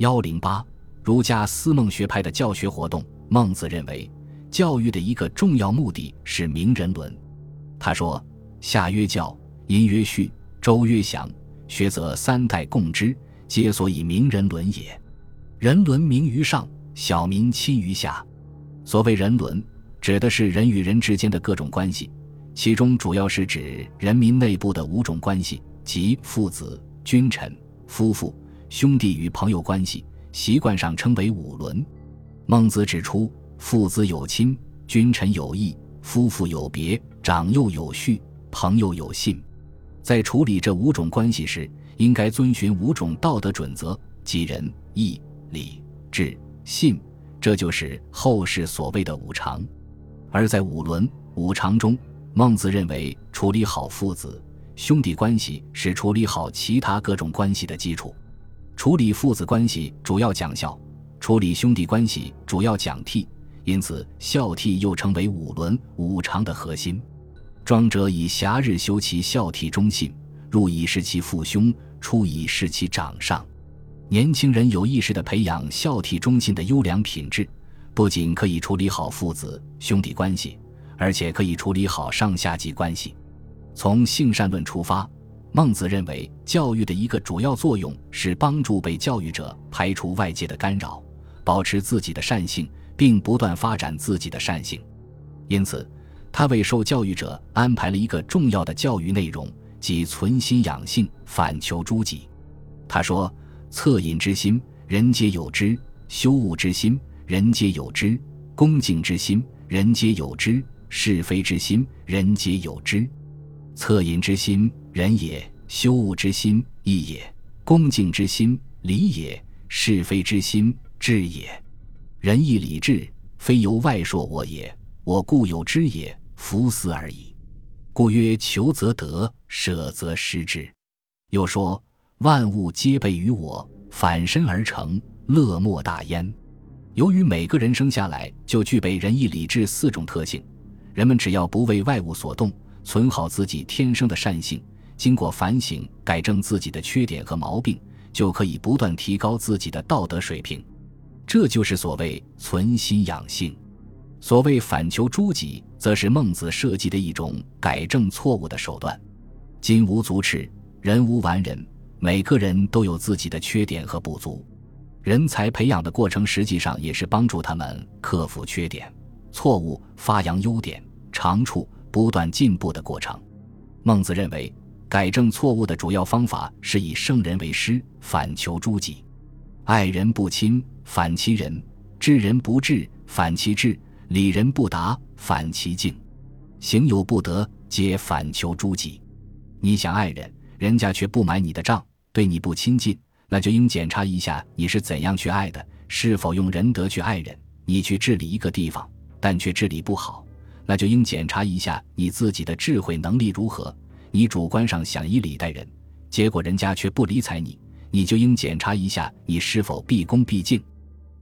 [0.00, 0.64] 幺零八，
[1.04, 3.04] 儒家思孟学派的教学活动。
[3.28, 4.10] 孟子认为，
[4.50, 7.14] 教育的一个重要目的是明人伦。
[7.78, 8.24] 他说
[8.62, 9.36] ：“夏曰教，
[9.66, 11.30] 殷曰序，周曰祥，
[11.68, 13.14] 学则三代共之，
[13.46, 14.98] 皆所以明人伦也。
[15.58, 18.24] 人伦明于上，小民亲于下。
[18.86, 19.62] 所谓人伦，
[20.00, 22.10] 指的是人与人之间的各种关系，
[22.54, 27.54] 其中主要是指人民内部的五种关系，即父子、君臣、
[27.86, 28.34] 夫妇、
[28.70, 31.84] 兄弟与朋友关系，习惯上称为五伦。”
[32.46, 39.42] 孟子指出，父子有亲，君臣有义，夫妇有别，长幼有序，朋友有信。
[40.02, 47.00] 在处理这五种关系时，应该遵循五种道德准则，即仁、义、礼、智、信，
[47.40, 49.66] 这就是后世所谓的五常。
[50.30, 51.98] 而在五伦、五常中，
[52.34, 54.40] 孟子认为，处理好父子、
[54.76, 58.14] 兄弟关系是处理好其他各种关系的基础。
[58.80, 60.80] 处理父子关系主要讲孝。
[61.20, 63.26] 处理兄弟关系主要讲悌，
[63.64, 66.98] 因此孝悌又成为五伦五常的核心。
[67.62, 70.10] 庄者以暇日修其孝悌忠信，
[70.50, 73.44] 入以事其父兄，出以事其长上。
[74.08, 77.46] 年轻人有意识地培养孝悌忠信的优良品质，
[77.92, 80.58] 不仅可以处理好父子兄弟关系，
[80.96, 83.14] 而且可以处理好上下级关系。
[83.74, 85.06] 从性善论出发，
[85.52, 91.02] 孟子认为教育的一个主要作用是帮助被教育者排除外界的干扰。
[91.42, 94.80] 保持自己的善性，并不断发展自己的善性，
[95.48, 95.88] 因此，
[96.30, 102.28] 他为受教育者安排了一个重要的教育内容，即存心养性，反求诸己。
[102.86, 103.32] 他说
[103.72, 105.74] ：“恻隐之心，人皆有之；
[106.08, 108.16] 羞恶之心，人皆有之；
[108.54, 113.08] 恭敬之心，人皆有之；是非之心，人皆有之。
[113.74, 117.20] 恻隐之心，仁也；修物之心，义也；
[117.64, 121.48] 恭敬之心，礼也；是非之心。”智也，
[122.18, 124.70] 仁义礼智，非由外铄我也，
[125.02, 127.34] 我固有之也，弗思而已。
[127.94, 130.70] 故曰：求则得，舍则失之。
[131.30, 131.82] 又说：
[132.18, 136.30] 万物皆备于我，反身而成，乐莫大焉。
[136.92, 140.44] 由于每个人生下来就具备仁义礼智四种特性，
[140.92, 142.52] 人们只要不为外物所动，
[142.84, 144.62] 存好自己天生的善性，
[145.00, 147.80] 经过反省改正自己的缺点和毛病，
[148.12, 150.62] 就可以不断提高自己的道德水平。
[151.26, 153.56] 这就是所谓存心养性，
[154.20, 159.00] 所谓反求诸己，则是孟子设计的一种改正错误的手段。
[159.58, 160.46] 金无足赤，
[160.82, 161.66] 人无完人，
[161.98, 164.44] 每个人都有自己的缺点和不足。
[165.00, 168.92] 人才培养的过程，实际上也是帮助他们克服缺点、
[169.32, 173.18] 错误，发扬优点、长处，不断进步的过程。
[173.82, 174.52] 孟子认为，
[174.90, 179.04] 改正错误的主要方法是以圣人为师，反求诸己。
[179.62, 181.62] 爱人不亲，反其仁；
[182.00, 185.94] 治人不治，反其智；理人不达，反其敬；
[186.58, 189.00] 行有不得，皆反求诸己。
[189.60, 191.80] 你想爱人，人家却不买你的账，
[192.12, 192.98] 对你不亲近，
[193.28, 197.38] 那就应检查一下你是怎样去爱的，是否用仁德去爱人。
[197.64, 198.90] 你去治理一个地方，
[199.20, 200.26] 但却治理不好，
[200.66, 203.72] 那就应检查一下你自己的智慧能力如何。
[204.10, 205.66] 你主观上想以礼待人，
[206.08, 207.58] 结果人家却不理睬你。
[207.92, 210.62] 你就应检查一下你是否毕恭毕敬。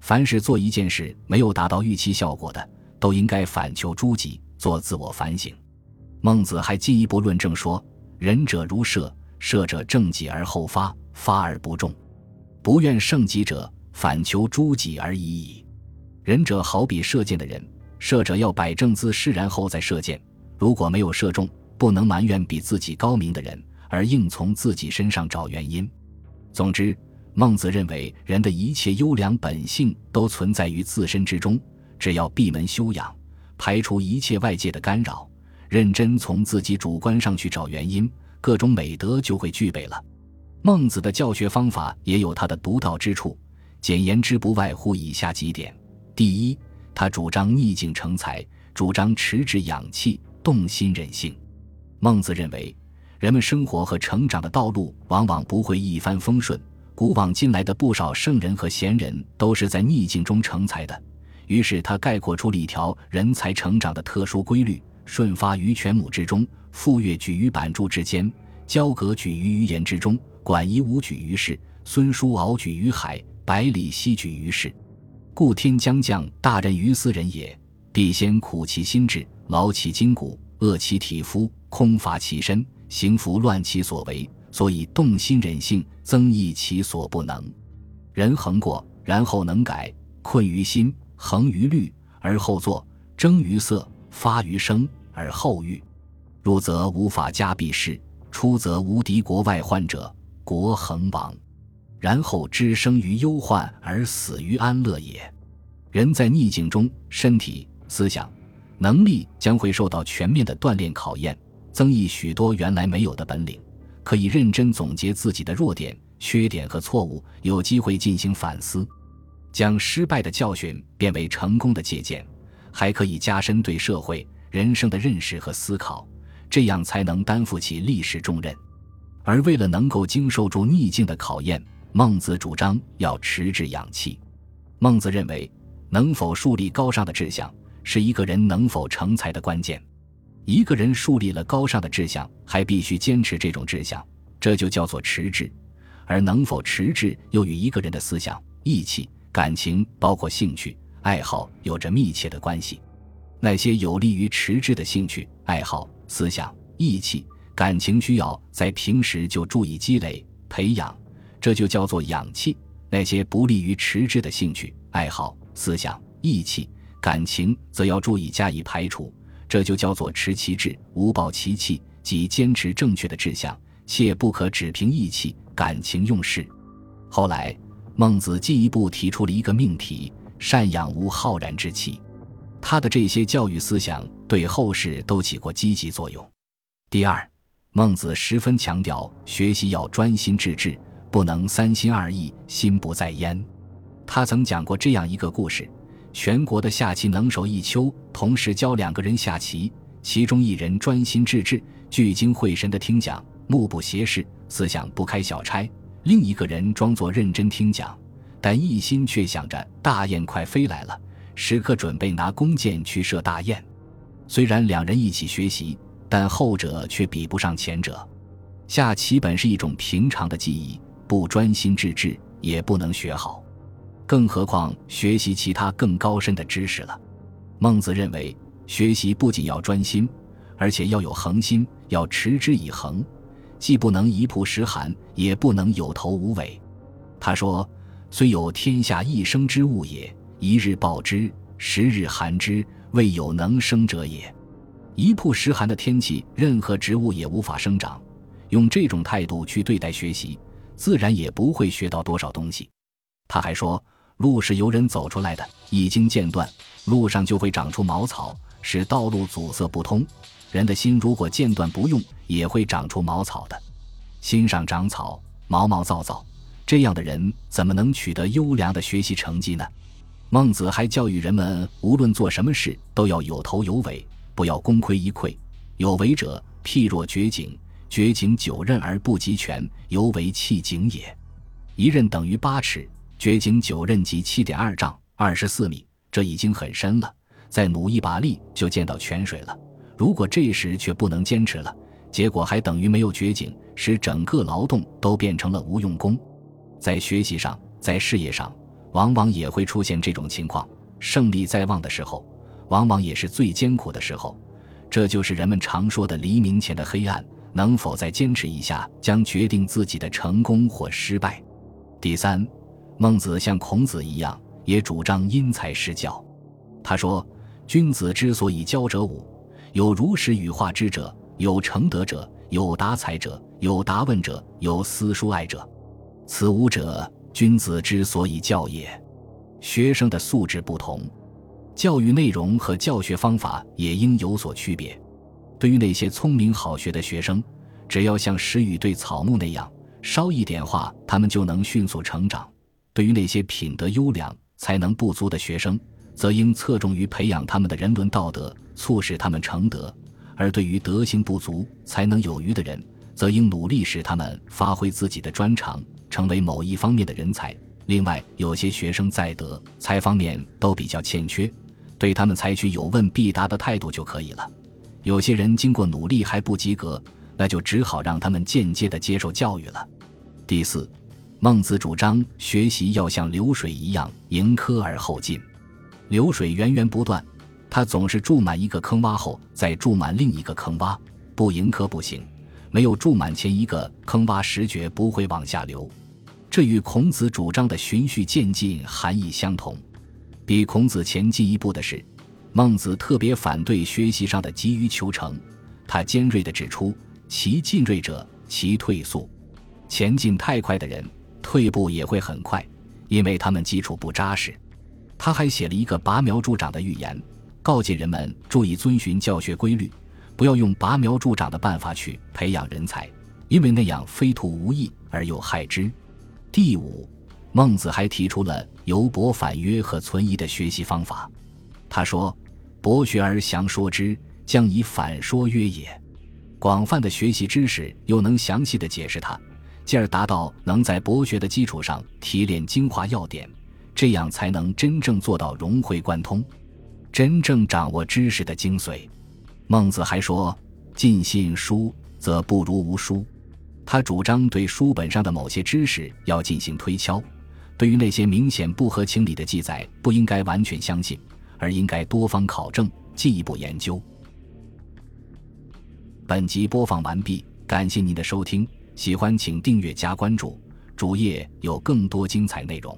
[0.00, 2.68] 凡是做一件事没有达到预期效果的，
[2.98, 5.54] 都应该反求诸己，做自我反省。
[6.20, 7.82] 孟子还进一步论证说
[8.18, 11.94] ：“仁者如射，射者正己而后发，发而不中。
[12.62, 15.66] 不愿胜己者，反求诸己而已矣。
[16.22, 17.62] 仁者好比射箭的人，
[17.98, 20.18] 射者要摆正姿势，然后再射箭。
[20.56, 21.46] 如果没有射中，
[21.84, 25.86] 不能埋怨比自己高明的人，而硬从自己身上找原因。”
[26.50, 26.96] 总之，
[27.34, 31.60] 孟子认为人的一切优良本性都存在于自身之中，
[31.98, 33.14] 只要闭门修养，
[33.58, 35.28] 排除一切外界的干扰，
[35.68, 40.02] 认真从自己主观上去找原因，各种美德就会具备了。
[40.62, 43.36] 孟子的教学方法也有他的独到之处，
[43.82, 45.76] 简言之，不外乎以下几点：
[46.16, 46.58] 第一，
[46.94, 48.42] 他主张逆境成才，
[48.72, 51.36] 主张持之养气，动心忍性。
[52.04, 52.76] 孟子认为。
[53.18, 56.60] 人们生活和成长的道路往往不会一帆风顺，
[56.94, 61.02] 古往今来的不少圣人和贤人都是在逆境中成才的。
[61.46, 68.30] 于是他概括出了一条人才成长的特殊规律：舜发于泉母之中，傅说举于版筑之间，
[68.66, 74.70] 交鬲举于鱼岩之中，管夷吾举于市，孙叔敖举于海，百里奚举于市。
[75.32, 77.58] 故天将降大任于斯人也，
[77.94, 82.64] 必先苦其心志，劳其筋骨，饿其体肤，空乏其身。
[82.88, 87.52] 行拂乱其所为，所以动心忍性，增益其所不能。
[88.12, 89.92] 人恒过，然后能改；
[90.22, 92.86] 困于心，恒于虑，而后作；
[93.16, 95.82] 征于色，发于声，而后喻。
[96.42, 98.00] 入则无法家必事，
[98.30, 100.14] 出则无敌国外患者，
[100.44, 101.34] 国恒亡。
[101.98, 105.20] 然后知生于忧患而死于安乐也。
[105.90, 108.30] 人在逆境中，身体、思想、
[108.78, 111.36] 能力将会受到全面的锻炼考验，
[111.72, 113.60] 增益许多原来没有的本领。
[114.02, 118.86] 可以认真总结自己的弱点、缺点和错误，有机会进行反思，
[119.50, 122.26] 将失败的教训变为成功的借鉴，
[122.70, 126.06] 还可以加深对社会、人生的认识和思考，
[126.50, 128.54] 这样才能担负起历史重任。
[129.22, 134.20] 而为了能够经受住逆境的考验，孟子主张要持志养气。
[134.80, 135.50] 孟子认为，
[135.88, 137.50] 能否树立高尚的志向，
[137.84, 139.80] 是一个人能否成才的关键。
[140.46, 144.04] 一个人树立了高尚的志向，还必须坚持这种志向，
[144.40, 145.50] 这就叫做持志。
[146.06, 152.80] 而能否持志，又与一个人的思想、义气、感情，包括兴趣、爱好，有着密切的关系。
[153.40, 160.94] 那些有利于持志的兴趣、爱好、思想、义气、感情，需要在平时就注意积累、培养，
[161.40, 162.54] 这就叫做养气；
[162.90, 166.68] 那些不利于持志的兴趣、爱好、思想、义气、
[167.04, 169.12] 感情，则要注意加以排除。
[169.46, 173.54] 这就叫做持其志，无暴其气，即坚持正确的志向，
[173.84, 176.48] 切不可只凭意气、感情用事。
[177.10, 177.54] 后来，
[177.94, 182.00] 孟子进一步提出了一个命题：善养无浩然之气。
[182.58, 186.26] 他的这些教育思想对后世都起过积极作用。
[186.88, 187.30] 第二，
[187.72, 190.74] 孟子十分强调学习要专心致志，
[191.10, 193.44] 不能三心二意、心不在焉。
[194.06, 195.68] 他曾讲过这样一个故事。
[196.14, 199.70] 全国的下棋能手一丘同时教两个人下棋，
[200.00, 205.68] 其中一人专心致志、聚精会神地听讲，目不斜视，思想不开小差；
[206.04, 207.98] 另一个人装作认真听讲，
[208.40, 210.96] 但一心却想着大雁快飞来了，
[211.34, 213.62] 时刻准备拿弓箭去射大雁。
[214.28, 215.76] 虽然两人一起学习，
[216.08, 218.08] 但后者却比不上前者。
[218.68, 223.43] 下棋本是一种平常的技艺，不专心致志也不能学好。
[224.06, 227.00] 更何况学习其他更高深的知识了。
[227.58, 228.36] 孟子认为，
[228.66, 230.06] 学习不仅要专心，
[230.58, 233.02] 而且要有恒心，要持之以恒，
[233.58, 236.60] 既不能一曝十寒，也不能有头无尾。
[237.18, 237.66] 他说
[238.10, 244.34] ：“虽有天下一生之物也，一日曝之，十日寒之，未有能生者也。
[244.94, 247.98] 一曝十寒的天气，任何植物也无法生长。
[248.50, 250.38] 用这种态度去对待学习，
[250.76, 252.68] 自然也不会学到多少东西。”
[253.26, 253.82] 他还说。
[254.18, 256.48] 路是由人走出来的，一经间断，
[256.84, 260.06] 路上就会长出茅草，使道路阻塞不通。
[260.52, 263.60] 人的心如果间断不用，也会长出茅草的。
[264.20, 266.24] 心上长草，毛毛躁躁，
[266.64, 269.66] 这样的人怎么能取得优良的学习成绩呢？
[270.30, 275.36] 孟子还教育人们，无论做什么事，都要有头有尾，不要功亏一篑。
[275.76, 277.58] 有为者，譬若掘井，
[277.90, 281.16] 掘井九仞而不及泉，犹为弃井也。
[281.74, 282.88] 一仞等于八尺。
[283.24, 287.10] 掘井九仞即七点二丈，二十四米，这已经很深了。
[287.48, 289.58] 再努一把力，就见到泉水了。
[289.96, 291.74] 如果这时却不能坚持了，
[292.12, 296.18] 结果还等于没有掘井，使整个劳动都变成了无用功。
[296.78, 298.54] 在学习上，在事业上，
[298.92, 300.68] 往往也会出现这种情况。
[301.00, 302.22] 胜利在望的时候，
[302.68, 304.38] 往往也是最艰苦的时候。
[304.90, 307.24] 这就是人们常说的黎明前的黑暗。
[307.54, 311.42] 能否再坚持一下，将决定自己的成功或失败。
[312.02, 312.46] 第三。
[312.96, 316.24] 孟子像孔子一样，也主张因材施教。
[316.82, 317.26] 他说
[317.66, 319.26] ：“君子之所以教者五：
[319.72, 325.68] 有如实语化之者，有成德者，有达才者，有达问者，有思书爱者。
[326.26, 328.88] 此五者，君子之所以教也。”
[329.60, 331.00] 学生的素质不同，
[331.74, 335.00] 教育内容和教学方法也应有所区别。
[335.58, 337.42] 对于那些聪明好学的学生，
[337.88, 339.70] 只要像石雨对草木那样，
[340.02, 342.46] 捎一点话，他们就能迅速成长。
[342.94, 345.78] 对于那些品德优良、才能不足的学生，
[346.14, 349.92] 则应侧重于培养他们的人伦道德，促使他们成德；
[350.36, 352.80] 而对于德行不足、才能有余的人，
[353.12, 357.54] 则应努力使他们发挥自己的专长，成为某一方面的人才。
[357.86, 361.52] 另外，有些学生在德才方面都比较欠缺，
[361.98, 364.48] 对他们采取有问必答的态度就可以了。
[365.02, 367.02] 有些人经过努力还不及格，
[367.36, 369.84] 那就只好让他们间接的接受教育了。
[370.46, 370.88] 第四。
[371.44, 375.38] 孟子主张学习要像流水一样迎科而后进，
[376.08, 377.22] 流水源源不断，
[377.68, 380.96] 它总是注满一个坑洼后再注满另一个坑洼，
[381.34, 382.26] 不迎科不行。
[382.70, 385.86] 没有注满前一个坑洼石，绝不会往下流。
[386.48, 389.76] 这与孔子主张的循序渐进含义相同。
[390.46, 392.02] 比孔子前进一步的是，
[392.54, 395.38] 孟子特别反对学习上的急于求成。
[395.86, 396.96] 他尖锐地指出
[397.28, 399.28] ：“其进锐者，其退速。
[399.86, 401.06] 前进太快的人，
[401.44, 402.66] 退步也会很快，
[403.06, 404.52] 因为他们基础不扎实。”
[405.16, 407.22] 他还写了一个拔苗助长的预言，
[407.62, 409.88] 告诫人们注意遵循教学规律，
[410.34, 413.08] 不要用拔苗助长的办法去培养人才，
[413.48, 415.88] 因为那样非徒无益而又害之。
[416.50, 417.08] 第五，
[417.52, 421.30] 孟子还提出了由博反约和存疑的学习方法。
[421.88, 422.36] 他说
[422.82, 425.88] ：“博学而详说之。”将以反说约也，
[426.58, 429.40] 广泛的学习知识，又能详细的解释它，
[429.84, 433.48] 进而达到能在博学的基础上提炼精华要点，
[433.94, 436.42] 这样才能真正做到融会贯通，
[437.12, 439.08] 真正掌握知识的精髓。
[439.66, 440.56] 孟子还说
[440.94, 443.24] ：“尽信书，则不如无书。”
[443.86, 447.22] 他主张对书本上的某些知识要进行推敲，
[447.76, 451.18] 对于那些明显不合情理的记载，不应该完全相信，
[451.58, 454.00] 而应该多方考证，进一步研究。
[456.26, 460.60] 本集播放完毕，感谢您的收听，喜欢请订阅加关注，
[460.96, 462.96] 主页有更多精彩内容。